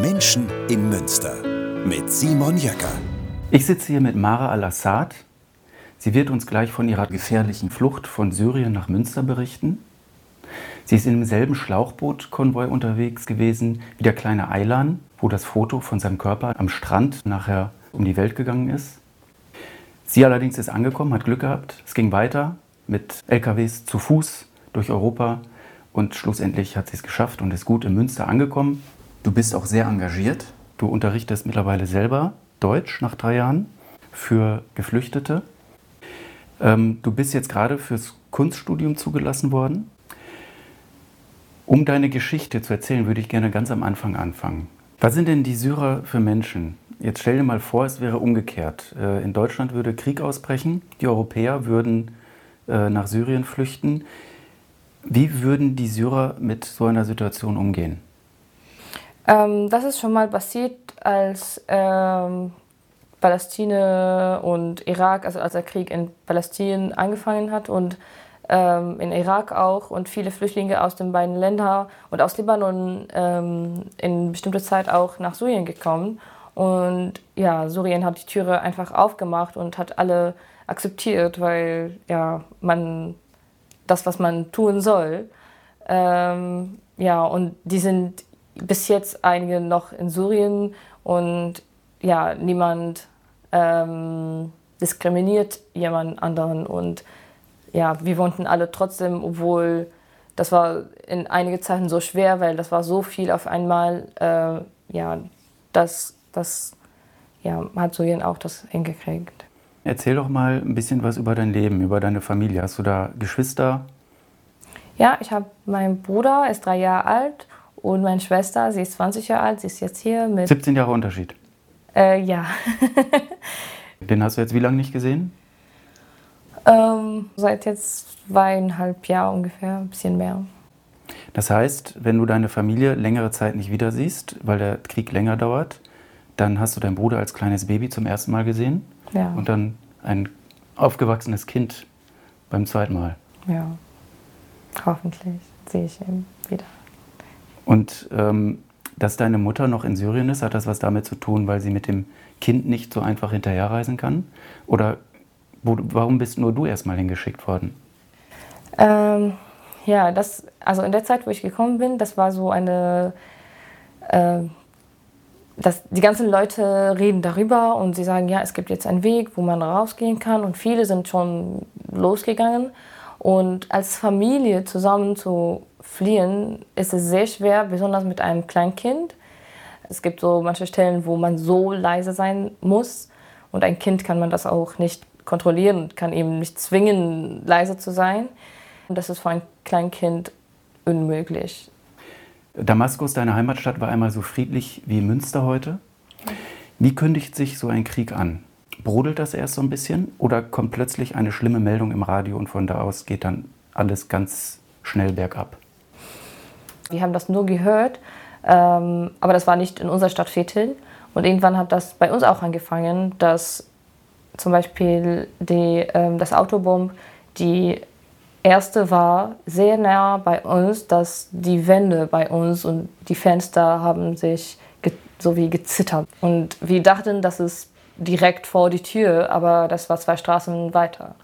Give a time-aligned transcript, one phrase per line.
[0.00, 1.34] Menschen in Münster
[1.86, 2.92] mit Simon Jäcker.
[3.50, 5.14] Ich sitze hier mit Mara Al-Assad.
[5.96, 9.78] Sie wird uns gleich von ihrer gefährlichen Flucht von Syrien nach Münster berichten.
[10.84, 15.98] Sie ist in demselben Schlauchbootkonvoi unterwegs gewesen wie der kleine Aylan, wo das Foto von
[15.98, 18.98] seinem Körper am Strand nachher um die Welt gegangen ist.
[20.04, 21.82] Sie allerdings ist angekommen, hat Glück gehabt.
[21.86, 22.56] Es ging weiter
[22.86, 25.40] mit LKWs zu Fuß durch Europa
[25.94, 28.82] und schlussendlich hat sie es geschafft und ist gut in Münster angekommen.
[29.26, 30.44] Du bist auch sehr engagiert.
[30.78, 33.66] Du unterrichtest mittlerweile selber Deutsch nach drei Jahren
[34.12, 35.42] für Geflüchtete.
[36.60, 39.90] Ähm, du bist jetzt gerade fürs Kunststudium zugelassen worden.
[41.66, 44.68] Um deine Geschichte zu erzählen, würde ich gerne ganz am Anfang anfangen.
[45.00, 46.78] Was sind denn die Syrer für Menschen?
[47.00, 48.94] Jetzt stell dir mal vor, es wäre umgekehrt.
[48.96, 52.12] Äh, in Deutschland würde Krieg ausbrechen, die Europäer würden
[52.68, 54.04] äh, nach Syrien flüchten.
[55.02, 58.05] Wie würden die Syrer mit so einer Situation umgehen?
[59.26, 62.52] Ähm, das ist schon mal passiert, als ähm,
[63.20, 67.98] Palästina und Irak, also als der Krieg in Palästina angefangen hat und
[68.48, 73.86] ähm, in Irak auch und viele Flüchtlinge aus den beiden Ländern und aus Libanon ähm,
[73.98, 76.20] in bestimmter Zeit auch nach Syrien gekommen.
[76.54, 80.34] Und ja, Syrien hat die Türe einfach aufgemacht und hat alle
[80.66, 83.14] akzeptiert, weil ja, man
[83.86, 85.28] das, was man tun soll.
[85.88, 88.24] Ähm, ja, und die sind
[88.62, 91.62] bis jetzt einige noch in Syrien und
[92.00, 93.06] ja, niemand
[93.52, 97.04] ähm, diskriminiert jemand anderen und
[97.72, 99.88] ja, wir wohnten alle trotzdem, obwohl
[100.34, 104.94] das war in einigen Zeiten so schwer, weil das war so viel auf einmal, äh,
[104.94, 105.18] ja,
[105.72, 106.72] das, das
[107.42, 109.44] ja, hat Syrien auch das hingekriegt.
[109.84, 112.62] Erzähl doch mal ein bisschen was über dein Leben, über deine Familie.
[112.62, 113.84] Hast du da Geschwister?
[114.98, 117.46] Ja, ich habe meinen Bruder, ist drei Jahre alt
[117.76, 120.48] und meine Schwester, sie ist 20 Jahre alt, sie ist jetzt hier mit.
[120.48, 121.34] 17 Jahre Unterschied?
[121.94, 122.46] Äh, ja.
[124.00, 125.32] Den hast du jetzt wie lange nicht gesehen?
[126.66, 130.44] Ähm, seit jetzt zweieinhalb Jahren ungefähr, ein bisschen mehr.
[131.32, 135.36] Das heißt, wenn du deine Familie längere Zeit nicht wieder siehst, weil der Krieg länger
[135.36, 135.80] dauert,
[136.36, 139.32] dann hast du deinen Bruder als kleines Baby zum ersten Mal gesehen Ja.
[139.36, 140.28] und dann ein
[140.74, 141.86] aufgewachsenes Kind
[142.50, 143.14] beim zweiten Mal.
[143.46, 143.66] Ja.
[144.84, 145.40] Hoffentlich
[145.70, 146.64] sehe ich ihn wieder.
[147.66, 148.60] Und ähm,
[148.96, 151.70] dass deine Mutter noch in Syrien ist, hat das was damit zu tun, weil sie
[151.70, 152.06] mit dem
[152.40, 154.26] Kind nicht so einfach hinterherreisen kann?
[154.66, 154.96] Oder
[155.62, 157.74] wo, warum bist nur du erstmal hingeschickt worden?
[158.78, 159.34] Ähm,
[159.84, 163.12] ja, das, also in der Zeit, wo ich gekommen bin, das war so eine,
[164.08, 164.40] äh,
[165.56, 169.36] das, die ganzen Leute reden darüber und sie sagen, ja, es gibt jetzt einen Weg,
[169.36, 172.70] wo man rausgehen kann und viele sind schon losgegangen.
[173.18, 179.14] Und als Familie zusammen zu fliehen, ist es sehr schwer, besonders mit einem Kleinkind.
[179.88, 183.08] Es gibt so manche Stellen, wo man so leise sein muss
[183.52, 187.76] und ein Kind kann man das auch nicht kontrollieren und kann eben nicht zwingen, leise
[187.76, 188.28] zu sein.
[188.88, 190.32] Und das ist für ein Kleinkind
[190.84, 191.70] unmöglich.
[192.54, 195.78] Damaskus, deine Heimatstadt, war einmal so friedlich wie Münster heute.
[196.78, 198.44] Wie kündigt sich so ein Krieg an?
[198.82, 202.48] Brodelt das erst so ein bisschen oder kommt plötzlich eine schlimme Meldung im Radio und
[202.48, 205.56] von da aus geht dann alles ganz schnell bergab?
[206.90, 207.98] Wir haben das nur gehört,
[208.44, 210.76] ähm, aber das war nicht in unserer Stadt Viertel.
[211.14, 213.68] Und irgendwann hat das bei uns auch angefangen, dass
[214.36, 216.92] zum Beispiel die, ähm, das Autobomb
[217.38, 217.80] die
[218.42, 224.16] erste war sehr nah bei uns, dass die Wände bei uns und die Fenster haben
[224.16, 224.58] sich
[225.18, 226.08] so wie gezittert.
[226.20, 231.14] Und wir dachten, das ist direkt vor die Tür, aber das war zwei Straßen weiter.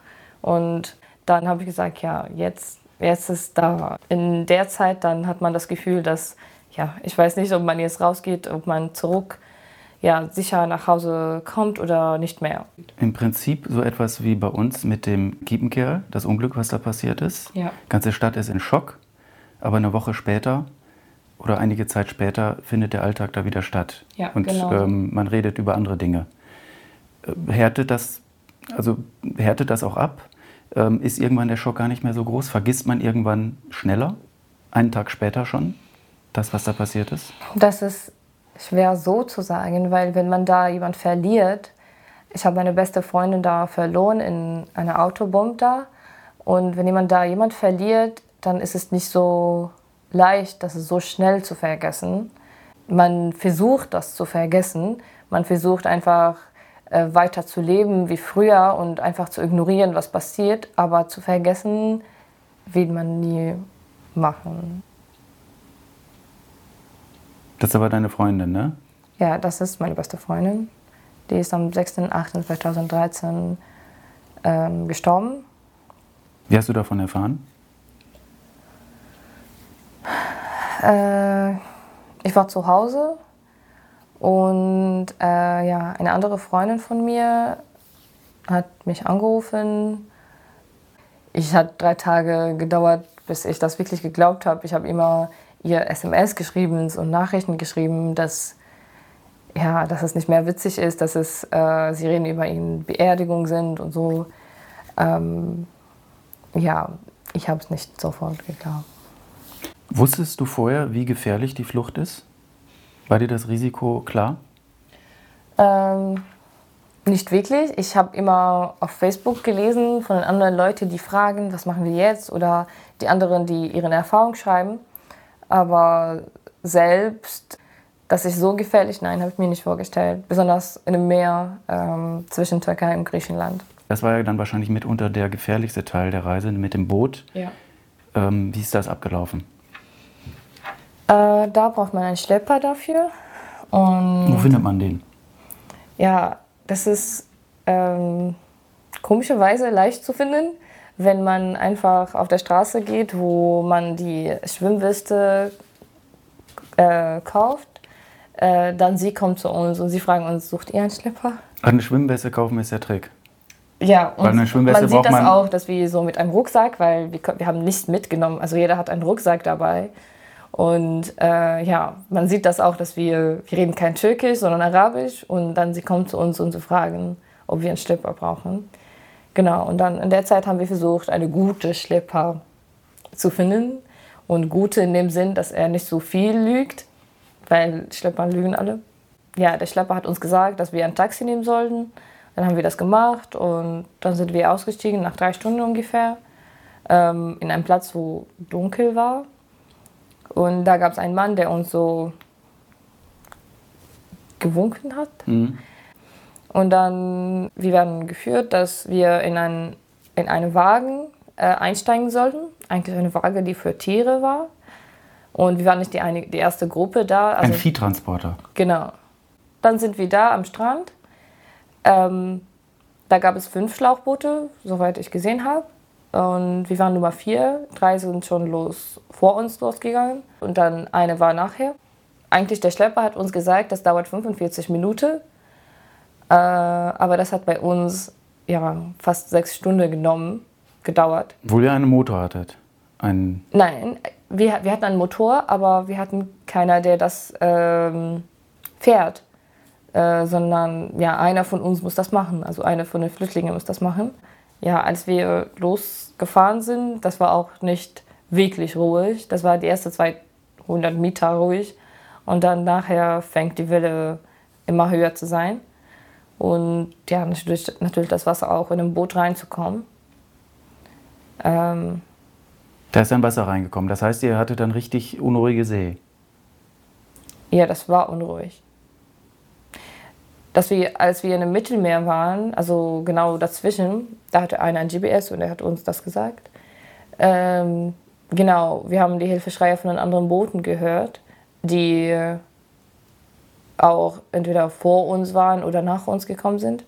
[0.41, 0.97] Und
[1.27, 3.97] dann habe ich gesagt, ja, jetzt, jetzt ist da.
[4.09, 6.37] In der Zeit dann hat man das Gefühl, dass,
[6.73, 9.39] ja, ich weiß nicht, ob man jetzt rausgeht, ob man zurück
[10.03, 12.67] ja, sicher nach Hause kommt oder nicht mehr.
[12.99, 17.21] Im Prinzip so etwas wie bei uns mit dem Kiepenkerl, das Unglück, was da passiert
[17.21, 17.55] ist.
[17.55, 17.71] Ja.
[17.87, 18.99] Die ganze Stadt ist in Schock,
[19.61, 20.67] aber eine Woche später
[21.39, 24.05] oder einige Zeit später findet der Alltag da wieder statt.
[24.17, 24.73] Ja, Und genau.
[24.73, 26.27] ähm, man redet über andere Dinge.
[27.23, 28.21] Äh, Härtet das,
[28.77, 28.99] also
[29.37, 30.23] härtet das auch ab?
[30.75, 32.49] Ähm, ist irgendwann der Schock gar nicht mehr so groß?
[32.49, 34.15] Vergisst man irgendwann schneller,
[34.71, 35.75] einen Tag später schon,
[36.33, 37.33] das, was da passiert ist?
[37.55, 38.13] Das ist
[38.59, 41.73] schwer so zu sagen, weil wenn man da jemand verliert,
[42.31, 45.87] ich habe meine beste Freundin da verloren in einer Autobomb da
[46.39, 49.71] und wenn jemand da jemand verliert, dann ist es nicht so
[50.11, 52.31] leicht, das so schnell zu vergessen.
[52.89, 56.37] Man versucht das zu vergessen, man versucht einfach
[56.93, 62.03] äh, weiter zu leben wie früher und einfach zu ignorieren, was passiert, aber zu vergessen
[62.67, 63.55] will man nie
[64.15, 64.83] machen.
[67.59, 68.77] Das ist aber deine Freundin, ne?
[69.19, 70.69] Ja, das ist meine beste Freundin.
[71.31, 73.57] Die ist am 6.8.2013
[74.45, 75.45] ähm, gestorben.
[76.49, 77.47] Wie hast du davon erfahren?
[80.83, 81.53] Äh,
[82.25, 83.17] ich war zu Hause
[84.23, 87.57] und äh, ja, eine andere Freundin von mir
[88.47, 90.09] hat mich angerufen.
[91.33, 94.65] Ich hat drei Tage gedauert, bis ich das wirklich geglaubt habe.
[94.65, 95.33] Ich habe immer
[95.65, 98.55] ihr SMS geschrieben und Nachrichten geschrieben, dass
[99.57, 103.49] ja, dass es nicht mehr witzig ist, dass es äh, sie reden über ihre Beerdigung
[103.49, 104.27] sind und so.
[104.99, 105.67] Ähm,
[106.55, 106.91] ja,
[107.33, 108.85] ich habe es nicht sofort geglaubt.
[109.91, 112.25] Wusstest du vorher, wie gefährlich die Flucht ist?
[113.09, 114.37] War dir das Risiko klar?
[115.59, 116.23] Ähm,
[117.05, 117.77] nicht wirklich.
[117.77, 121.93] Ich habe immer auf Facebook gelesen von den anderen Leuten, die fragen, was machen wir
[121.93, 122.31] jetzt?
[122.31, 122.67] Oder
[123.01, 124.79] die anderen, die ihre Erfahrung schreiben.
[125.49, 126.21] Aber
[126.63, 127.59] selbst,
[128.09, 130.29] dass ich so gefährlich, nein, habe ich mir nicht vorgestellt.
[130.29, 133.65] Besonders in einem Meer ähm, zwischen Türkei und Griechenland.
[133.89, 137.25] Das war ja dann wahrscheinlich mitunter der gefährlichste Teil der Reise mit dem Boot.
[137.35, 137.51] Ja.
[138.15, 139.45] Ähm, wie ist das abgelaufen?
[141.09, 143.11] Äh, da braucht man einen Schlepper dafür.
[143.71, 145.03] Und Wo findet man den?
[145.99, 147.27] ja, das ist
[147.67, 148.35] ähm,
[149.03, 150.53] komischerweise leicht zu finden,
[150.97, 155.53] wenn man einfach auf der Straße geht, wo man die Schwimmweste
[156.77, 157.69] äh, kauft.
[158.35, 161.33] Äh, dann sie kommt zu uns und sie fragen uns, sucht ihr einen Schlepper?
[161.63, 163.11] Eine Schwimmweste kaufen ist der Trick.
[163.81, 167.21] Ja, und man sieht das man- auch, dass wir so mit einem Rucksack, weil wir,
[167.37, 169.91] wir haben nichts mitgenommen, also jeder hat einen Rucksack dabei.
[170.53, 175.25] Und äh, ja, man sieht das auch, dass wir, wir reden kein Türkisch, sondern Arabisch
[175.25, 177.17] und dann sie kommen zu uns und sie fragen,
[177.47, 178.69] ob wir einen Schlepper brauchen.
[179.35, 182.43] Genau, und dann in der Zeit haben wir versucht, eine gute Schlepper
[183.15, 183.79] zu finden.
[184.27, 186.87] Und gute in dem Sinn, dass er nicht so viel lügt,
[187.49, 188.79] weil Schlepper lügen alle.
[189.37, 191.93] Ja, der Schlepper hat uns gesagt, dass wir ein Taxi nehmen sollten.
[192.35, 196.17] Dann haben wir das gemacht und dann sind wir ausgestiegen, nach drei Stunden ungefähr,
[196.89, 199.25] ähm, in einem Platz, wo dunkel war.
[200.35, 202.13] Und da gab es einen Mann, der uns so
[204.39, 205.11] gewunken hat.
[205.27, 205.59] Mhm.
[206.49, 209.77] Und dann, wir werden geführt, dass wir in, ein,
[210.17, 211.07] in einen Wagen
[211.37, 212.39] äh, einsteigen sollten.
[212.69, 214.49] Eigentlich eine Waage, die für Tiere war.
[215.33, 217.33] Und wir waren nicht die, eine, die erste Gruppe da.
[217.33, 218.37] Also, Ein Viehtransporter.
[218.55, 218.93] Genau.
[219.63, 220.93] Dann sind wir da am Strand.
[221.85, 222.43] Ähm,
[223.09, 225.65] da gab es fünf Schlauchboote, soweit ich gesehen habe.
[226.13, 227.67] Und wir waren Nummer vier.
[227.75, 230.23] Drei sind schon los vor uns losgegangen.
[230.41, 231.75] Und dann eine war nachher.
[232.29, 235.21] Eigentlich der Schlepper hat uns gesagt, das dauert 45 Minuten.
[236.29, 238.15] Äh, aber das hat bei uns
[238.47, 240.45] ja, fast sechs Stunden genommen,
[240.83, 241.35] gedauert.
[241.45, 242.57] Obwohl ihr einen Motor hattet.
[242.99, 243.99] Ein, Nein,
[244.29, 248.23] wir, wir hatten einen Motor, aber wir hatten keiner, der das ähm,
[248.79, 249.23] fährt.
[249.93, 252.45] Äh, sondern ja, einer von uns muss das machen.
[252.45, 254.13] Also einer von den Flüchtlingen muss das machen.
[254.63, 259.27] Ja, als wir losgefahren sind, das war auch nicht wirklich ruhig.
[259.29, 261.77] Das war die ersten 200 Meter ruhig.
[262.25, 264.21] Und dann nachher fängt die Welle
[264.67, 265.61] immer höher zu sein.
[266.39, 269.85] Und ja, natürlich, natürlich das Wasser auch in ein Boot reinzukommen.
[271.43, 272.01] Ähm,
[272.93, 273.89] da ist dann Wasser reingekommen.
[273.89, 275.97] Das heißt, ihr hattet dann richtig unruhige See.
[277.51, 278.63] Ja, das war unruhig.
[280.53, 284.89] Dass wir, als wir in dem Mittelmeer waren, also genau dazwischen, da hatte einer ein
[284.89, 286.51] GPS und er hat uns das gesagt.
[287.19, 287.95] Ähm,
[288.31, 291.21] genau, wir haben die Hilfeschreie von den anderen Booten gehört,
[291.63, 292.15] die
[293.79, 296.85] auch entweder vor uns waren oder nach uns gekommen sind.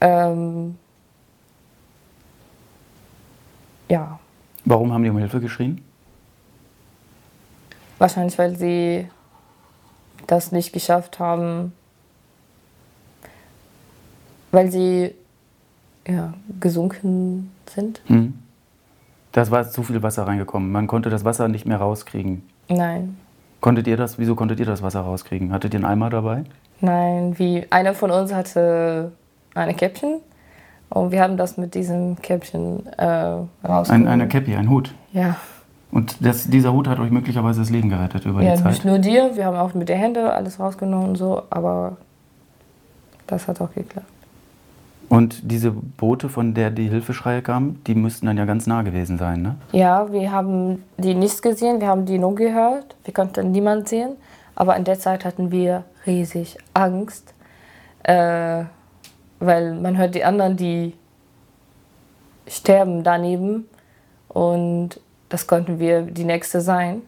[0.00, 0.76] Ähm,
[3.88, 4.18] ja,
[4.68, 5.80] Warum haben die um Hilfe geschrien?
[7.98, 9.06] Wahrscheinlich, weil sie
[10.26, 11.72] das nicht geschafft haben,
[14.52, 15.14] weil sie
[16.06, 18.00] ja, gesunken sind.
[18.06, 18.34] Hm.
[19.32, 20.70] Da war zu viel Wasser reingekommen.
[20.72, 22.42] Man konnte das Wasser nicht mehr rauskriegen.
[22.68, 23.16] Nein,
[23.60, 24.18] Konntet ihr das?
[24.18, 25.50] Wieso konntet ihr das Wasser rauskriegen?
[25.52, 26.44] Hattet ihr einen Eimer dabei?
[26.82, 29.10] nein, wie einer von uns hatte
[29.54, 30.20] eine Käppchen
[30.90, 34.06] und wir haben das mit diesem Käppchen äh, Ein, rausgeholt.
[34.06, 34.94] eine Käppi, ein Hut.
[35.12, 35.36] Ja,
[35.90, 38.84] Und das, dieser Hut hat euch möglicherweise das Leben gerettet über ja die nicht Zeit.
[38.84, 41.96] nur dir, wir haben auch mit der Hände alles rausgenommen und so, aber
[43.26, 44.06] das hat auch geklappt.
[45.08, 49.18] Und diese Boote, von der die Hilfeschreie kamen, die müssten dann ja ganz nah gewesen
[49.18, 49.54] sein, ne?
[49.72, 52.96] Ja, wir haben die nicht gesehen, wir haben die nur gehört.
[53.04, 54.16] Wir konnten niemand sehen.
[54.56, 57.34] Aber in der Zeit hatten wir riesig Angst,
[58.02, 58.64] äh,
[59.38, 60.94] weil man hört die anderen, die
[62.48, 63.68] sterben daneben.
[64.28, 67.02] Und das konnten wir die nächste sein.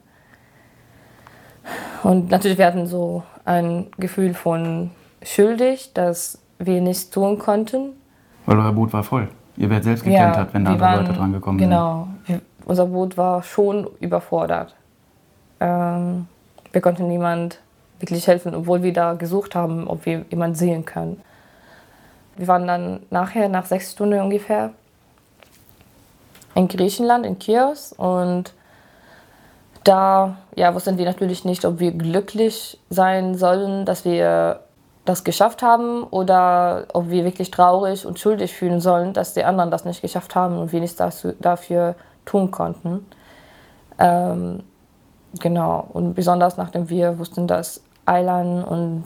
[2.02, 4.90] Und natürlich wir hatten so ein Gefühl von
[5.22, 7.90] schuldig, dass wir nichts tun konnten.
[8.46, 9.28] Weil euer Boot war voll.
[9.56, 12.08] Ihr werdet selbst gekentert, wenn da andere Leute dran gekommen Genau.
[12.26, 14.74] Wir, unser Boot war schon überfordert.
[15.60, 16.26] Ähm,
[16.72, 17.60] wir konnten niemand
[17.98, 21.20] wirklich helfen, obwohl wir da gesucht haben, ob wir jemanden sehen können.
[22.36, 24.70] Wir waren dann nachher, nach sechs Stunden ungefähr,
[26.54, 27.92] in Griechenland, in Chios.
[27.92, 28.54] Und
[29.82, 34.60] da ja, wussten wir natürlich nicht, ob wir glücklich sein sollen, dass wir
[35.08, 39.70] das geschafft haben oder ob wir wirklich traurig und schuldig fühlen sollen, dass die anderen
[39.70, 41.02] das nicht geschafft haben und wir nichts
[41.40, 41.94] dafür
[42.26, 43.06] tun konnten.
[43.98, 44.62] Ähm,
[45.40, 49.04] genau, und besonders nachdem wir wussten, dass Aylan und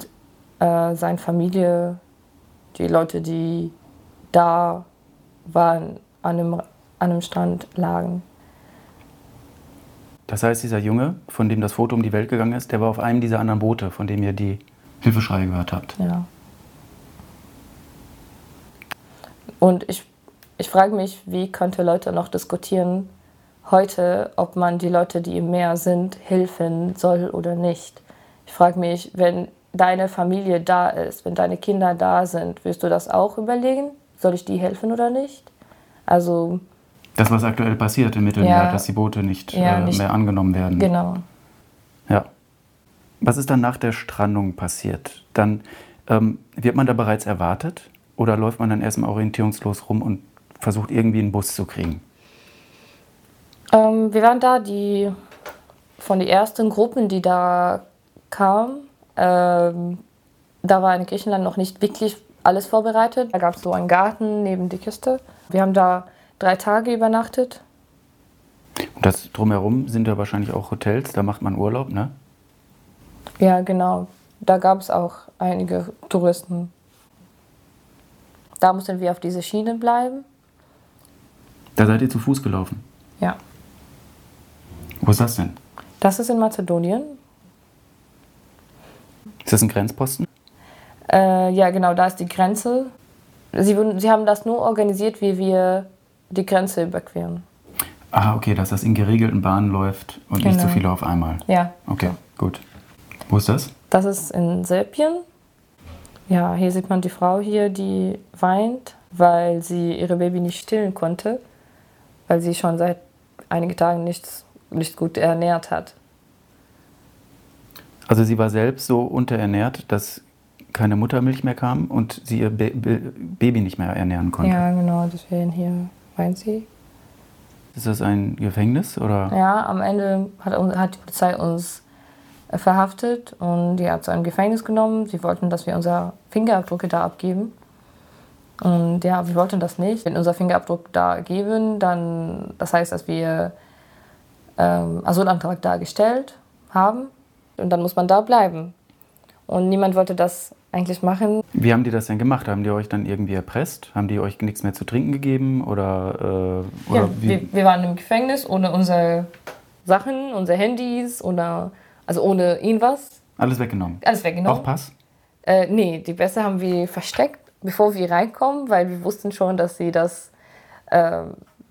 [0.59, 1.99] äh, seine Familie,
[2.79, 3.73] die Leute, die
[4.33, 4.85] da
[5.47, 6.61] waren, an dem,
[6.99, 8.23] an dem Strand lagen.
[10.27, 12.89] Das heißt, dieser Junge, von dem das Foto um die Welt gegangen ist, der war
[12.89, 14.59] auf einem dieser anderen Boote, von dem ihr die
[15.03, 15.95] Hilfeschreie gehört habt.
[15.99, 16.25] Ja.
[19.59, 20.05] Und ich,
[20.59, 23.09] ich frage mich, wie könnte Leute noch diskutieren
[23.71, 28.01] heute, ob man die Leute, die im Meer sind, helfen soll oder nicht.
[28.47, 32.89] Ich frage mich, wenn deine Familie da ist, wenn deine Kinder da sind, wirst du
[32.89, 33.91] das auch überlegen?
[34.19, 35.51] Soll ich die helfen oder nicht?
[36.07, 36.61] Also.
[37.17, 40.13] Das, was aktuell passiert im Mittelmeer, ja, dass die Boote nicht, ja, äh, nicht mehr
[40.13, 40.79] angenommen werden.
[40.79, 41.17] Genau.
[43.25, 45.25] Was ist dann nach der Strandung passiert?
[45.33, 45.63] Dann
[46.09, 50.23] ähm, wird man da bereits erwartet oder läuft man dann erstmal orientierungslos rum und
[50.59, 52.01] versucht irgendwie einen Bus zu kriegen?
[53.73, 55.11] Ähm, wir waren da die
[55.99, 57.87] von den ersten Gruppen, die da
[58.31, 58.89] kamen.
[59.17, 59.99] Ähm,
[60.63, 63.31] da war in Griechenland noch nicht wirklich alles vorbereitet.
[63.33, 65.21] Da gab es so einen Garten neben der Küste.
[65.49, 66.09] Wir haben da
[66.41, 67.63] drei Tage übernachtet.
[68.95, 72.11] Und das drumherum sind ja wahrscheinlich auch Hotels, da macht man Urlaub, ne?
[73.39, 74.07] Ja, genau.
[74.41, 76.73] Da gab es auch einige Touristen.
[78.61, 80.25] Da mussten wir auf diese Schiene bleiben.
[81.77, 82.83] Da seid ihr zu Fuß gelaufen?
[83.21, 83.37] Ja.
[85.01, 85.53] Wo ist das denn?
[86.01, 87.03] Das ist in Mazedonien.
[89.45, 90.27] Ist das ein Grenzposten?
[91.11, 92.87] Äh, ja, genau, da ist die Grenze.
[93.53, 95.87] Sie, sie haben das nur organisiert, wie wir
[96.31, 97.43] die Grenze überqueren.
[98.11, 100.51] Ah, okay, dass das in geregelten Bahnen läuft und genau.
[100.51, 100.75] nicht so genau.
[100.75, 101.39] viele auf einmal.
[101.47, 101.73] Ja.
[101.87, 102.61] Okay, gut.
[103.33, 103.71] Wo ist das?
[103.89, 105.23] Das ist in Serbien.
[106.29, 110.93] Ja, hier sieht man die Frau hier, die weint, weil sie ihre Baby nicht stillen
[110.93, 111.41] konnte,
[112.29, 112.99] weil sie schon seit
[113.49, 115.95] einigen Tagen nichts, nicht gut ernährt hat.
[118.07, 120.21] Also sie war selbst so unterernährt, dass
[120.75, 124.51] keine Muttermilch mehr kam und sie ihr Baby nicht mehr ernähren konnte.
[124.51, 125.73] Ja, genau, deswegen hier
[126.19, 126.67] weint sie.
[127.75, 129.33] Ist das ein Gefängnis oder?
[129.35, 131.83] Ja, am Ende hat, hat die Polizei uns
[132.59, 135.07] verhaftet und die hat zu einem Gefängnis genommen.
[135.07, 137.53] Sie wollten, dass wir unsere Fingerabdrücke da abgeben.
[138.63, 140.05] Und ja, wir wollten das nicht.
[140.05, 143.53] Wenn unser Fingerabdruck da geben, dann das heißt, dass wir
[144.59, 146.35] ähm, Asylantrag da gestellt
[146.71, 147.07] haben
[147.57, 148.75] und dann muss man da bleiben.
[149.47, 151.43] Und niemand wollte das eigentlich machen.
[151.53, 152.49] Wie haben die das denn gemacht?
[152.49, 153.91] Haben die euch dann irgendwie erpresst?
[153.95, 155.63] Haben die euch nichts mehr zu trinken gegeben?
[155.65, 159.27] Oder, äh, oder ja, wir, wir, waren im Gefängnis ohne unsere
[159.85, 161.73] Sachen, unsere Handys oder
[162.13, 163.23] also ohne irgendwas.
[163.39, 163.99] Alles weggenommen?
[164.05, 164.61] Alles weggenommen.
[164.61, 164.93] Auch Pass?
[165.45, 169.79] Äh, nee, die Pässe haben wir versteckt, bevor wir reinkommen, weil wir wussten schon, dass
[169.79, 170.31] sie das
[170.91, 171.23] äh,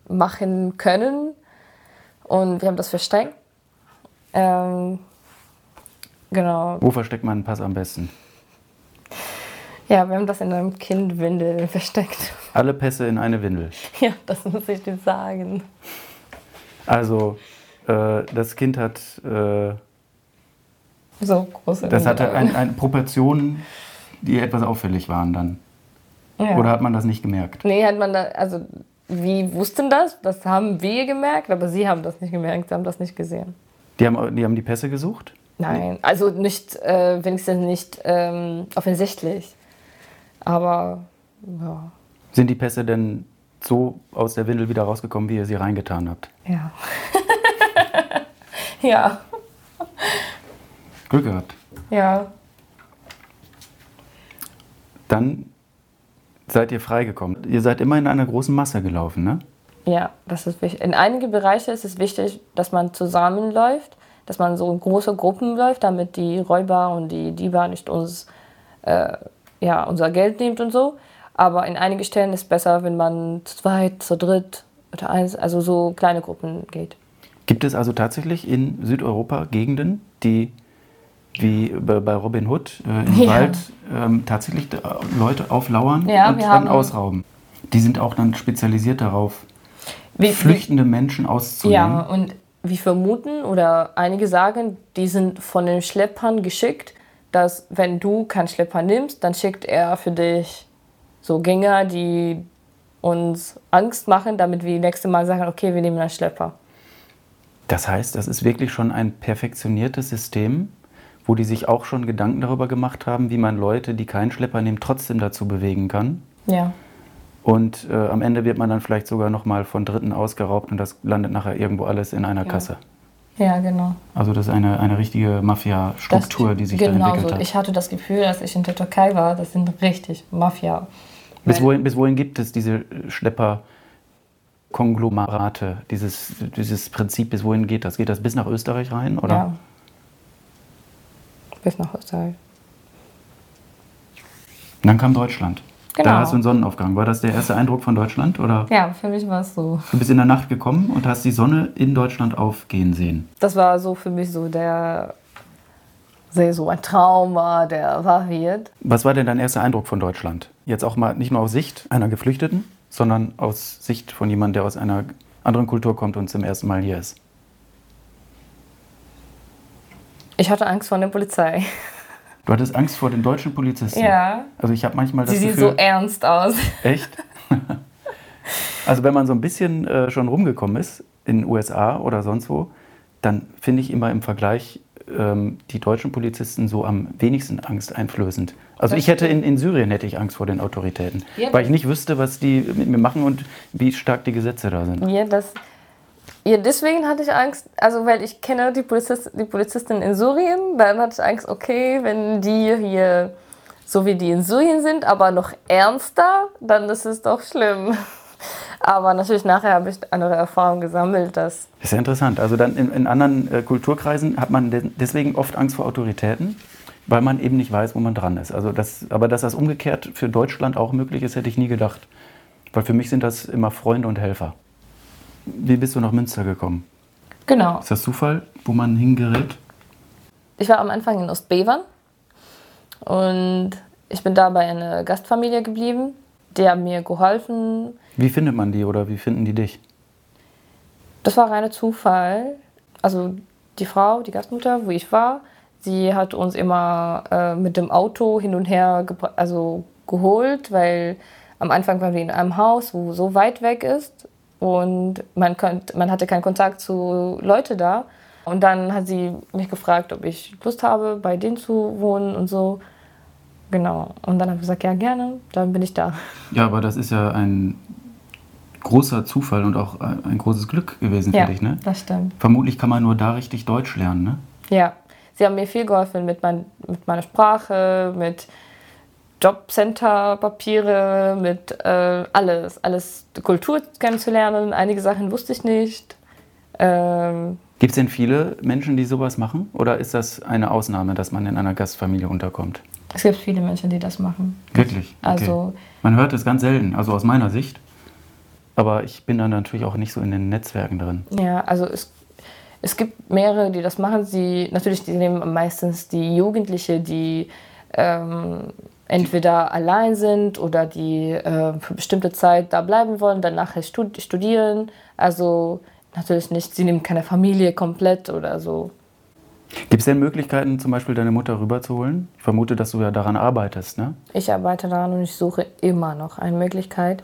[0.10, 1.36] machen können.
[2.24, 3.36] Und wir haben das versteckt.
[4.34, 4.98] Ähm,
[6.32, 6.78] genau.
[6.82, 8.10] Wo versteckt man einen Pass am besten?
[9.90, 12.34] Ja, wir haben das in einem Kindwindel versteckt.
[12.56, 13.70] Alle Pässe in eine Windel?
[14.00, 15.62] Ja, das muss ich dir sagen.
[16.88, 17.38] Also,
[17.88, 19.76] äh, das Kind hat äh,
[21.22, 21.88] so große.
[21.88, 23.64] Das hatte ein, eine Proportionen,
[24.22, 25.60] die etwas auffällig waren dann.
[26.38, 26.58] Ja.
[26.58, 27.64] Oder hat man das nicht gemerkt?
[27.64, 28.62] Nee, hat man da, also
[29.08, 32.84] wir wussten das, das haben wir gemerkt, aber sie haben das nicht gemerkt, sie haben
[32.84, 33.54] das nicht gesehen.
[34.00, 35.34] Die haben die, haben die Pässe gesucht?
[35.58, 39.56] Nein, also nicht, äh, wenigstens nicht ähm, offensichtlich.
[40.40, 41.04] Aber
[41.44, 41.92] ja.
[42.32, 43.26] Sind die Pässe denn
[43.64, 46.30] so aus der Windel wieder rausgekommen, wie ihr sie reingetan habt?
[46.48, 46.72] Ja.
[48.82, 49.20] ja.
[51.12, 51.54] Glück gehabt.
[51.90, 52.28] Ja.
[55.10, 55.46] Dann
[56.48, 57.44] seid ihr freigekommen.
[57.50, 59.40] Ihr seid immer in einer großen Masse gelaufen, ne?
[59.86, 60.82] Ja, das ist wichtig.
[60.82, 65.58] In einigen Bereichen ist es wichtig, dass man zusammenläuft, dass man so in große Gruppen
[65.58, 68.28] läuft, damit die Räuber und die Diebe nicht uns,
[68.84, 69.18] äh,
[69.60, 70.98] ja, unser Geld nimmt und so.
[71.34, 74.64] Aber in einigen Stellen ist es besser, wenn man zu zweit, zu dritt
[74.94, 76.96] oder eins, also so kleine Gruppen geht.
[77.48, 80.54] Gibt es also tatsächlich in Südeuropa Gegenden, die
[81.40, 83.30] wie bei Robin Hood äh, im Ja.
[83.30, 83.58] Wald
[83.94, 84.78] ähm, tatsächlich äh,
[85.18, 87.24] Leute auflauern Ja, und dann ausrauben.
[87.74, 89.46] Die sind auch dann spezialisiert darauf,
[90.18, 91.74] Wie, wie, flüchtende Menschen auszunehmen.
[91.92, 96.94] ja, und wir vermuten oder einige sagen, die sind von den Schleppern geschickt,
[97.32, 100.68] dass wenn du keinen Schlepper nimmst, dann schickt er für dich
[101.22, 102.38] so Gänger, die
[103.00, 106.54] uns Angst machen, damit wir nächste Mal sagen, okay, wir nehmen einen Schlepper.
[107.68, 110.70] Das heißt, das ist wirklich schon ein perfektioniertes System,
[111.26, 114.62] wo die sich auch schon Gedanken darüber gemacht haben, wie man Leute, die keinen Schlepper
[114.62, 116.22] nehmen, trotzdem dazu bewegen kann.
[116.48, 116.74] Ja.
[117.44, 120.98] Und äh, am Ende wird man dann vielleicht sogar nochmal von Dritten ausgeraubt und das
[121.04, 122.78] landet nachher irgendwo alles in einer Kasse.
[123.38, 123.96] Ja, genau.
[124.14, 127.36] Also das ist eine, eine richtige Mafia-Struktur, die sich da genau entwickelt so.
[127.36, 127.42] hat.
[127.42, 130.88] Ich hatte das Gefühl, als ich in der Türkei war, das sind richtig Mafia.
[131.44, 137.98] Bis wohin, bis wohin gibt es diese Schlepper-Konglomerate, dieses, dieses Prinzip, bis wohin geht das?
[137.98, 139.18] Geht das bis nach Österreich rein?
[139.18, 139.36] Oder?
[139.36, 139.54] Ja.
[141.64, 142.34] Bis nach Österreich.
[144.84, 145.62] Dann kam Deutschland.
[145.94, 146.10] Genau.
[146.10, 146.96] Da hast du einen Sonnenaufgang.
[146.96, 148.40] War das der erste Eindruck von Deutschland?
[148.40, 149.80] Oder Ja, für mich war es so.
[149.92, 153.28] du bist in der Nacht gekommen und hast die Sonne in Deutschland aufgehen sehen?
[153.40, 155.16] Das war so für mich so der,
[156.32, 158.72] so ein Trauma, der wahr wird.
[158.80, 160.50] Was war denn dein erster Eindruck von Deutschland?
[160.66, 164.64] Jetzt auch mal nicht nur aus Sicht einer Geflüchteten, sondern aus Sicht von jemandem, der
[164.64, 165.04] aus einer
[165.44, 167.18] anderen Kultur kommt und zum ersten Mal hier ist.
[170.42, 171.64] Ich hatte Angst vor der Polizei.
[172.48, 174.00] Du hattest Angst vor den deutschen Polizisten.
[174.00, 174.46] Ja.
[174.58, 176.56] Also ich habe manchmal das Sie sieht Gefühl, so ernst aus.
[176.84, 177.12] Echt?
[178.88, 182.50] also wenn man so ein bisschen äh, schon rumgekommen ist, in den USA oder sonst
[182.50, 182.72] wo,
[183.22, 184.80] dann finde ich immer im Vergleich
[185.16, 188.56] ähm, die deutschen Polizisten so am wenigsten angsteinflößend.
[188.80, 191.54] Also ich hätte in, in Syrien hätte ich Angst vor den Autoritäten, Ja.
[191.54, 194.86] weil ich nicht wüsste, was die mit mir machen und wie stark die Gesetze da
[194.86, 195.08] sind.
[195.08, 195.54] Ja, das,
[196.44, 200.78] ja, deswegen hatte ich Angst, also weil ich kenne die, Polizist, die Polizistin in Syrien,
[200.78, 203.32] dann hatte ich Angst, okay, wenn die hier
[203.86, 207.96] so wie die in Syrien sind, aber noch ernster, dann ist es doch schlimm.
[208.80, 212.40] Aber natürlich nachher habe ich andere Erfahrungen gesammelt, dass Das ist ja interessant.
[212.40, 216.56] Also dann in, in anderen äh, Kulturkreisen hat man de- deswegen oft Angst vor Autoritäten,
[217.06, 218.52] weil man eben nicht weiß, wo man dran ist.
[218.52, 222.02] Also das, aber dass das umgekehrt für Deutschland auch möglich ist, hätte ich nie gedacht.
[222.74, 224.56] Weil für mich sind das immer Freunde und Helfer.
[225.46, 226.86] Wie bist du nach Münster gekommen?
[227.52, 227.80] genau.
[227.80, 229.58] Ist das Zufall, wo man hingerät?
[230.58, 231.82] Ich war am Anfang in Ostbevern
[233.02, 233.72] und
[234.10, 236.14] ich bin da bei einer Gastfamilie geblieben.
[236.56, 237.98] Die haben mir geholfen.
[238.18, 239.80] Wie findet man die oder wie finden die dich?
[241.24, 242.56] Das war reiner Zufall.
[243.02, 243.36] Also
[243.80, 245.42] die Frau, die Gastmutter, wo ich war,
[245.80, 251.16] sie hat uns immer äh, mit dem Auto hin und her also geholt, weil
[251.60, 254.28] am Anfang waren wir in einem Haus, wo so weit weg ist
[254.62, 258.06] und man, könnt, man hatte keinen Kontakt zu Leuten da.
[258.46, 262.48] Und dann hat sie mich gefragt, ob ich Lust habe, bei denen zu wohnen und
[262.48, 262.80] so.
[263.72, 264.14] Genau.
[264.24, 265.40] Und dann habe ich gesagt, ja, gerne.
[265.52, 266.14] Dann bin ich da.
[266.52, 267.76] Ja, aber das ist ja ein
[268.84, 271.80] großer Zufall und auch ein großes Glück gewesen Ja, für dich, ne?
[271.84, 272.34] das stimmt.
[272.38, 274.38] Vermutlich kann man nur da richtig Deutsch lernen, ne?
[274.70, 274.94] Ja,
[275.36, 278.48] sie haben mir viel geholfen mit, mein, mit meiner Sprache, mit
[279.42, 284.74] Jobcenter-Papiere, mit äh, alles, alles Kultur kennenzulernen.
[284.74, 286.16] Einige Sachen wusste ich nicht.
[286.80, 289.70] Ähm, Gibt es denn viele Menschen, die sowas machen?
[289.74, 292.82] Oder ist das eine Ausnahme, dass man in einer Gastfamilie unterkommt?
[293.14, 294.58] es gibt viele Menschen, die das machen.
[294.74, 295.16] Wirklich?
[295.22, 295.32] Okay.
[295.32, 297.80] Also- Man hört es ganz selten, also aus meiner Sicht.
[298.76, 301.26] Aber ich bin dann natürlich auch nicht so in den Netzwerken drin.
[301.38, 302.10] Ja, also es,
[302.82, 304.24] es gibt mehrere, die das machen.
[304.24, 307.50] Sie, natürlich, die nehmen meistens die Jugendliche, die
[307.94, 308.68] ähm,
[309.12, 314.22] entweder allein sind oder die äh, für bestimmte Zeit da bleiben wollen, dann nachher stud
[314.22, 314.90] studieren.
[315.18, 315.82] Also
[316.16, 318.92] natürlich nicht, sie nehmen keine Familie komplett oder so.
[319.90, 322.30] Gibt es denn Möglichkeiten, zum Beispiel deine Mutter rüberzuholen?
[322.38, 324.14] Ich vermute, dass du ja daran arbeitest, ne?
[324.32, 327.22] Ich arbeite daran und ich suche immer noch eine Möglichkeit,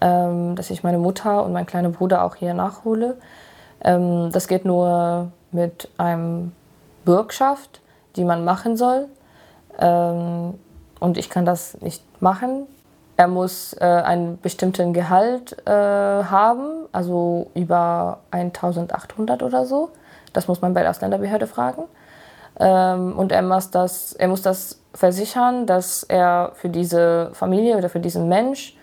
[0.00, 3.18] ähm, dass ich meine Mutter und meinen kleinen Bruder auch hier nachhole.
[3.84, 6.52] Ähm, das geht nur mit einem
[7.04, 7.82] Bürgschaft,
[8.16, 9.08] die man machen soll.
[9.78, 10.54] Ähm,
[11.00, 12.66] und ich kann das nicht machen.
[13.16, 19.90] Er muss äh, einen bestimmten Gehalt äh, haben, also über 1800 oder so.
[20.32, 21.84] Das muss man bei der Ausländerbehörde fragen.
[22.58, 27.88] Ähm, und er muss, das, er muss das versichern, dass er für diese Familie oder
[27.88, 28.76] für diesen Mensch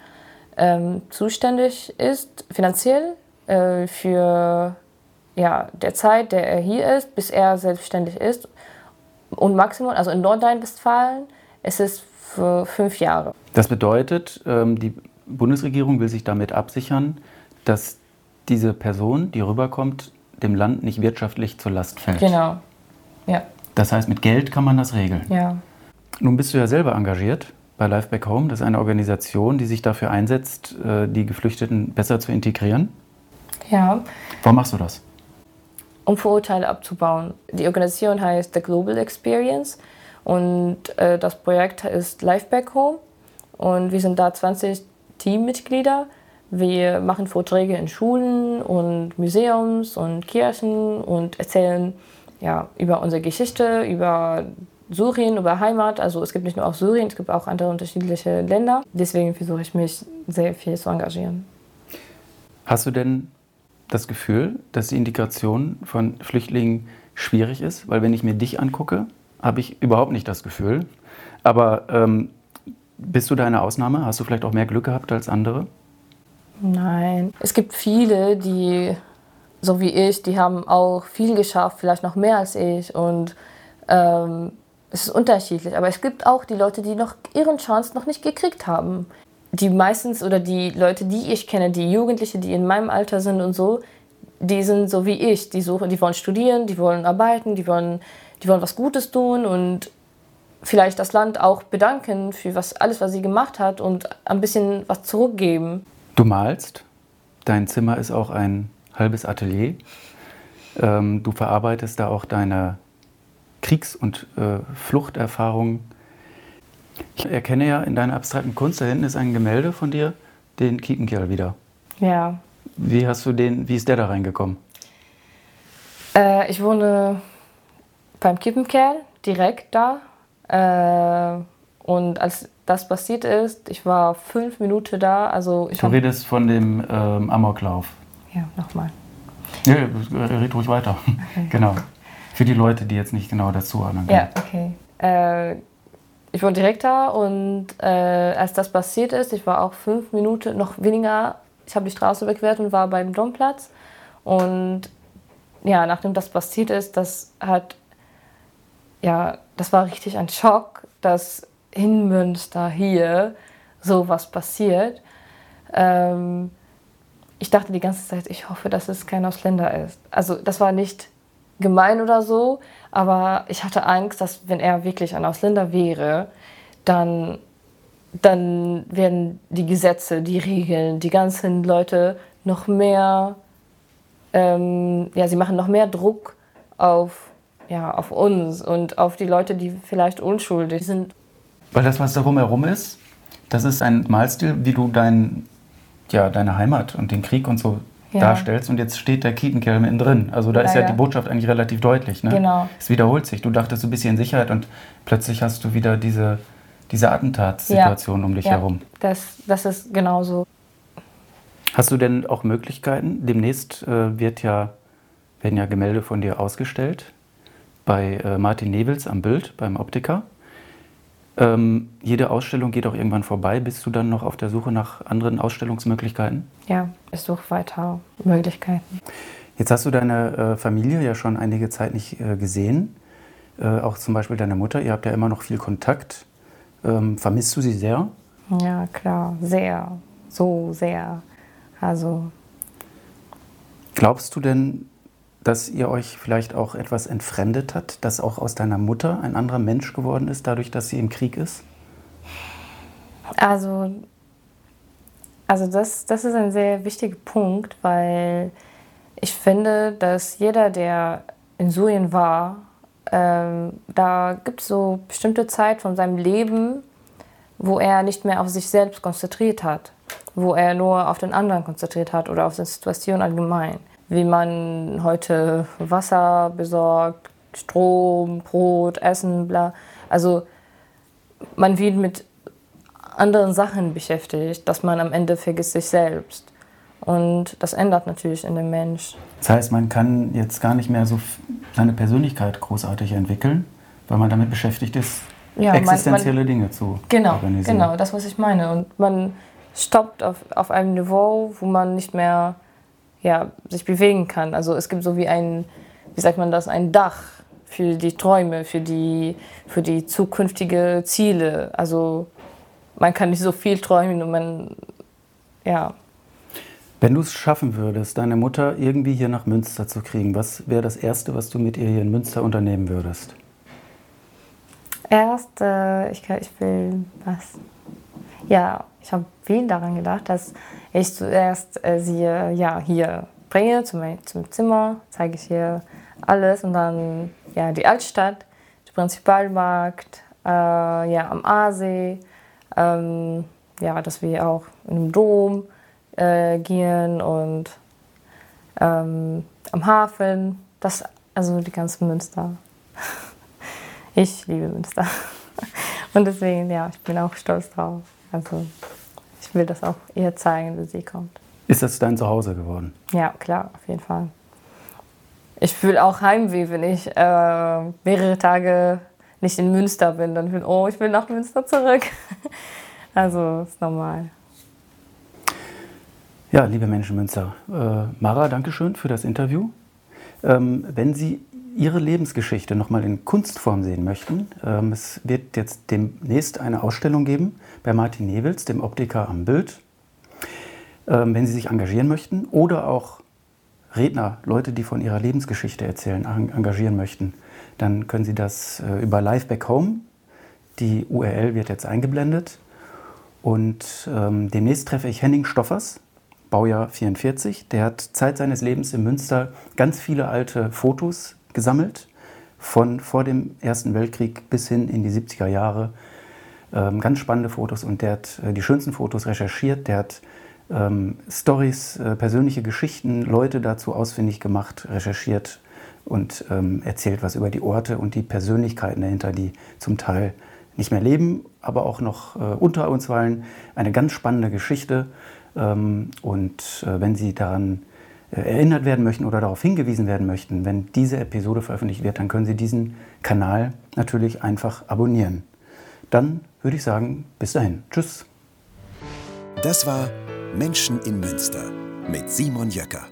[0.57, 3.13] ähm, zuständig ist, finanziell,
[3.47, 4.75] äh, für
[5.35, 8.47] ja, der Zeit, der er hier ist, bis er selbstständig ist.
[9.31, 11.27] Und Maximum, also in Nordrhein-Westfalen,
[11.63, 12.03] ist es
[12.35, 13.33] für fünf Jahre.
[13.53, 14.93] Das bedeutet, ähm, die
[15.25, 17.17] Bundesregierung will sich damit absichern,
[17.65, 17.97] dass
[18.49, 22.19] diese Person, die rüberkommt, dem Land nicht wirtschaftlich zur Last fällt.
[22.19, 22.57] Genau.
[23.27, 23.43] Ja.
[23.75, 25.25] Das heißt, mit Geld kann man das regeln.
[25.29, 25.57] Ja.
[26.19, 27.47] Nun bist du ja selber engagiert
[27.77, 28.49] bei Life Back Home.
[28.49, 32.89] Das ist eine Organisation, die sich dafür einsetzt, äh, die Geflüchteten besser zu integrieren.
[33.69, 34.03] Ja.
[34.43, 35.01] Warum machst du das?
[36.05, 37.33] um Vorurteile abzubauen.
[37.51, 39.77] Die Organisation heißt The Global Experience
[40.23, 42.99] und äh, das Projekt ist Life Back Home
[43.57, 44.81] und wir sind da 20
[45.17, 46.07] Teammitglieder.
[46.51, 51.93] Wir machen Vorträge in Schulen und Museums und Kirchen und erzählen
[52.41, 54.45] ja, über unsere Geschichte, über
[54.89, 55.99] Syrien, über Heimat.
[55.99, 58.83] Also es gibt nicht nur auch Syrien, es gibt auch andere unterschiedliche Länder.
[58.93, 61.45] Deswegen versuche ich mich sehr viel zu engagieren.
[62.65, 63.29] Hast du denn
[63.89, 67.87] das Gefühl, dass die Integration von Flüchtlingen schwierig ist?
[67.87, 69.07] Weil wenn ich mir dich angucke,
[69.43, 70.87] habe ich überhaupt nicht das Gefühl.
[71.43, 72.31] Aber ähm,
[72.97, 74.05] bist du da eine Ausnahme?
[74.05, 75.67] Hast du vielleicht auch mehr Glück gehabt als andere?
[76.61, 77.33] Nein.
[77.39, 78.95] Es gibt viele, die,
[79.61, 82.95] so wie ich, die haben auch viel geschafft, vielleicht noch mehr als ich.
[82.95, 83.35] Und
[83.87, 84.53] ähm,
[84.89, 85.77] es ist unterschiedlich.
[85.77, 89.05] Aber es gibt auch die Leute, die noch ihren Chance noch nicht gekriegt haben
[89.53, 93.39] die meistens oder die Leute, die ich kenne, die Jugendliche, die in meinem Alter sind
[93.39, 93.81] und so,
[94.39, 95.51] die sind so wie ich.
[95.51, 98.01] Die suchen, die wollen studieren, die wollen arbeiten, die wollen,
[98.43, 99.89] die wollen was Gutes tun und
[100.61, 104.83] vielleicht das Land auch bedanken für was, alles, was sie gemacht hat und ein bisschen
[104.87, 105.85] was zurückgeben.
[106.15, 106.83] Du malst.
[107.45, 109.75] Dein Zimmer ist auch ein halbes Atelier.
[110.79, 112.77] Ähm, du verarbeitest da auch deine
[113.61, 115.81] Kriegs- und äh, Fluchterfahrungen
[117.15, 120.13] ich erkenne ja in deiner abstrakten Kunst, da hinten ist ein Gemälde von dir,
[120.59, 121.55] den Kiepenkerl wieder.
[121.99, 122.39] Ja.
[122.75, 124.57] Wie hast du den, wie ist der da reingekommen?
[126.15, 127.21] Äh, ich wohne
[128.23, 129.99] beim Kippenkerl, direkt da.
[130.47, 131.43] Äh,
[131.83, 135.27] und als das passiert ist, ich war fünf Minuten da.
[135.27, 137.87] Also ich du redest von dem ähm, Amoklauf.
[138.33, 138.89] Ja, nochmal.
[139.65, 139.75] Ja,
[140.39, 140.97] red ruhig weiter.
[141.05, 141.47] Okay.
[141.49, 141.75] genau.
[142.33, 144.07] Für die Leute, die jetzt nicht genau dazu hören.
[144.09, 144.71] Ja, okay.
[144.97, 145.57] Äh,
[146.31, 150.57] ich war direkt da und äh, als das passiert ist, ich war auch fünf Minuten,
[150.57, 151.35] noch weniger,
[151.67, 153.69] ich habe die Straße überquert und war beim Domplatz.
[154.23, 154.89] Und
[155.63, 157.75] ja, nachdem das passiert ist, das hat,
[159.03, 163.35] ja, das war richtig ein Schock, dass in Münster hier
[163.81, 165.01] sowas passiert.
[165.73, 166.51] Ähm,
[167.37, 169.99] ich dachte die ganze Zeit, ich hoffe, dass es kein Ausländer ist.
[170.09, 171.09] Also das war nicht
[171.59, 172.61] gemein oder so,
[172.91, 176.29] aber ich hatte Angst, dass wenn er wirklich ein Ausländer wäre,
[176.85, 177.39] dann,
[178.13, 183.35] dann werden die Gesetze, die Regeln, die ganzen Leute noch mehr,
[184.31, 186.35] ähm, ja, sie machen noch mehr Druck
[186.77, 187.32] auf,
[187.69, 191.13] ja, auf uns und auf die Leute, die vielleicht unschuldig sind.
[191.71, 192.99] Weil das, was darum herum ist,
[193.49, 195.47] das ist ein Malstil, wie du dein,
[196.11, 197.79] ja, deine Heimat und den Krieg und so
[198.11, 198.19] ja.
[198.19, 200.29] darstellst und jetzt steht der Kiepenkerl mittendrin.
[200.31, 202.23] Also da ist ja, ja, die Botschaft eigentlich relativ deutlich.
[202.23, 202.31] Ne?
[202.31, 202.69] Genau.
[202.79, 203.41] Es wiederholt sich.
[203.41, 204.67] Du dachtest, du bist hier in Sicherheit und
[205.05, 206.39] plötzlich hast du wieder diese,
[206.91, 208.25] diese Attentatssituation ja.
[208.25, 208.81] um dich herum.
[208.99, 210.45] Das, das ist genauso.
[211.73, 213.25] Hast du denn auch Möglichkeiten?
[213.25, 214.69] Demnächst äh, wird ja,
[215.41, 217.05] werden ja Gemälde von dir ausgestellt
[217.85, 220.23] bei äh, Martin Nebels am Bild, beim Optiker.
[221.35, 223.59] Ähm, jede Ausstellung geht auch irgendwann vorbei.
[223.59, 226.47] Bist du dann noch auf der Suche nach anderen Ausstellungsmöglichkeiten?
[226.67, 228.99] Ja, ich suche weiter Möglichkeiten.
[229.57, 232.95] Jetzt hast du deine äh, Familie ja schon einige Zeit nicht äh, gesehen.
[233.59, 234.81] Äh, auch zum Beispiel deine Mutter.
[234.81, 236.25] Ihr habt ja immer noch viel Kontakt.
[236.83, 238.07] Ähm, vermisst du sie sehr?
[238.61, 239.97] Ja, klar, sehr.
[240.29, 241.21] So sehr.
[241.79, 242.31] Also.
[243.95, 244.89] Glaubst du denn,
[245.43, 249.59] dass ihr euch vielleicht auch etwas entfremdet hat, dass auch aus deiner Mutter ein anderer
[249.59, 251.63] Mensch geworden ist, dadurch, dass sie im Krieg ist?
[253.37, 253.91] Also,
[255.47, 258.51] also das, das ist ein sehr wichtiger Punkt, weil
[259.19, 261.23] ich finde, dass jeder, der
[261.57, 262.57] in Syrien war,
[263.11, 266.83] ähm, da gibt es so bestimmte Zeit von seinem Leben,
[267.57, 269.91] wo er nicht mehr auf sich selbst konzentriert hat,
[270.35, 275.01] wo er nur auf den anderen konzentriert hat oder auf die Situation allgemein wie man
[275.03, 279.73] heute Wasser besorgt, Strom, Brot, Essen, bla.
[280.09, 280.43] Also
[281.55, 282.25] man wird mit
[283.15, 286.51] anderen Sachen beschäftigt, dass man am Ende vergisst sich selbst.
[287.01, 289.15] Und das ändert natürlich in dem Mensch.
[289.39, 291.19] Das heißt, man kann jetzt gar nicht mehr so
[291.73, 293.65] seine Persönlichkeit großartig entwickeln,
[294.07, 295.21] weil man damit beschäftigt ist,
[295.55, 297.77] ja, existenzielle man, man, Dinge zu genau, organisieren.
[297.77, 298.71] Genau, das, was ich meine.
[298.71, 299.33] Und man
[299.75, 302.55] stoppt auf, auf einem Niveau, wo man nicht mehr
[303.23, 304.53] ja, sich bewegen kann.
[304.53, 305.65] Also es gibt so wie ein,
[306.13, 307.23] wie sagt man das, ein Dach
[307.65, 309.35] für die Träume, für die,
[309.67, 311.71] für die zukünftige Ziele.
[311.73, 312.27] Also
[312.99, 314.75] man kann nicht so viel träumen und man,
[315.65, 315.93] ja.
[316.99, 320.81] Wenn du es schaffen würdest, deine Mutter irgendwie hier nach Münster zu kriegen, was wäre
[320.81, 323.35] das Erste, was du mit ihr hier in Münster unternehmen würdest?
[325.09, 327.53] Zuerst, äh, ich, ich will was.
[328.47, 330.53] Ja, ich habe viel daran gedacht, dass
[330.91, 335.81] ich zuerst äh, sie ja, hier bringe zu mein, zum Zimmer, zeige ich ihr
[336.21, 338.45] alles und dann ja, die Altstadt,
[338.87, 342.19] der Prinzipalmarkt, äh, ja, am Aasee,
[342.75, 343.45] ähm,
[343.79, 345.65] ja, dass wir auch in den Dom
[346.15, 347.69] äh, gehen und
[348.79, 351.03] ähm, am Hafen, das,
[351.33, 352.51] also die ganzen Münster.
[354.15, 355.07] Ich liebe Münster.
[356.13, 358.03] Und deswegen, ja, ich bin auch stolz drauf.
[358.33, 358.65] Also
[359.41, 361.39] ich will das auch ihr zeigen, wenn sie kommt.
[361.67, 362.93] Ist das dein Zuhause geworden?
[363.13, 364.27] Ja, klar, auf jeden Fall.
[365.59, 368.99] Ich fühle auch Heimweh, wenn ich äh, mehrere Tage
[369.39, 370.35] nicht in Münster bin.
[370.35, 372.01] Dann fühle oh, ich will nach Münster zurück.
[373.13, 374.29] also ist normal.
[376.51, 379.69] Ja, liebe Menschen Münster, äh, Mara, danke schön für das Interview.
[380.43, 381.39] Ähm, wenn Sie
[381.75, 387.55] Ihre Lebensgeschichte nochmal in Kunstform sehen möchten, ähm, es wird jetzt demnächst eine Ausstellung geben
[387.83, 389.79] bei Martin Nevels, dem Optiker am Bild.
[391.07, 393.21] Ähm, wenn Sie sich engagieren möchten oder auch
[393.95, 397.33] Redner, Leute, die von ihrer Lebensgeschichte erzählen, engagieren möchten,
[397.77, 399.97] dann können Sie das äh, über Live Back Home.
[400.79, 402.57] Die URL wird jetzt eingeblendet.
[403.43, 405.99] Und ähm, demnächst treffe ich Henning Stoffers,
[406.49, 407.67] Baujahr 44.
[407.67, 412.07] Der hat Zeit seines Lebens in Münster ganz viele alte Fotos gesammelt,
[412.57, 415.93] von vor dem Ersten Weltkrieg bis hin in die 70er Jahre.
[416.73, 419.87] Ähm, ganz spannende Fotos und der hat äh, die schönsten Fotos recherchiert.
[419.87, 420.21] Der hat
[420.71, 425.59] ähm, Stories, äh, persönliche Geschichten, Leute dazu ausfindig gemacht, recherchiert
[426.05, 430.33] und ähm, erzählt was über die Orte und die Persönlichkeiten dahinter, die zum Teil
[430.75, 433.43] nicht mehr leben, aber auch noch äh, unter uns weilen.
[433.75, 435.07] Eine ganz spannende Geschichte.
[435.55, 437.83] Ähm, und äh, wenn Sie daran
[438.31, 442.27] äh, erinnert werden möchten oder darauf hingewiesen werden möchten, wenn diese Episode veröffentlicht wird, dann
[442.27, 445.43] können Sie diesen Kanal natürlich einfach abonnieren.
[446.13, 447.81] Dann würde ich sagen, bis dahin.
[447.89, 448.23] Tschüss.
[449.63, 450.11] Das war
[450.55, 451.71] Menschen in Münster
[452.07, 453.07] mit Simon Jöcker.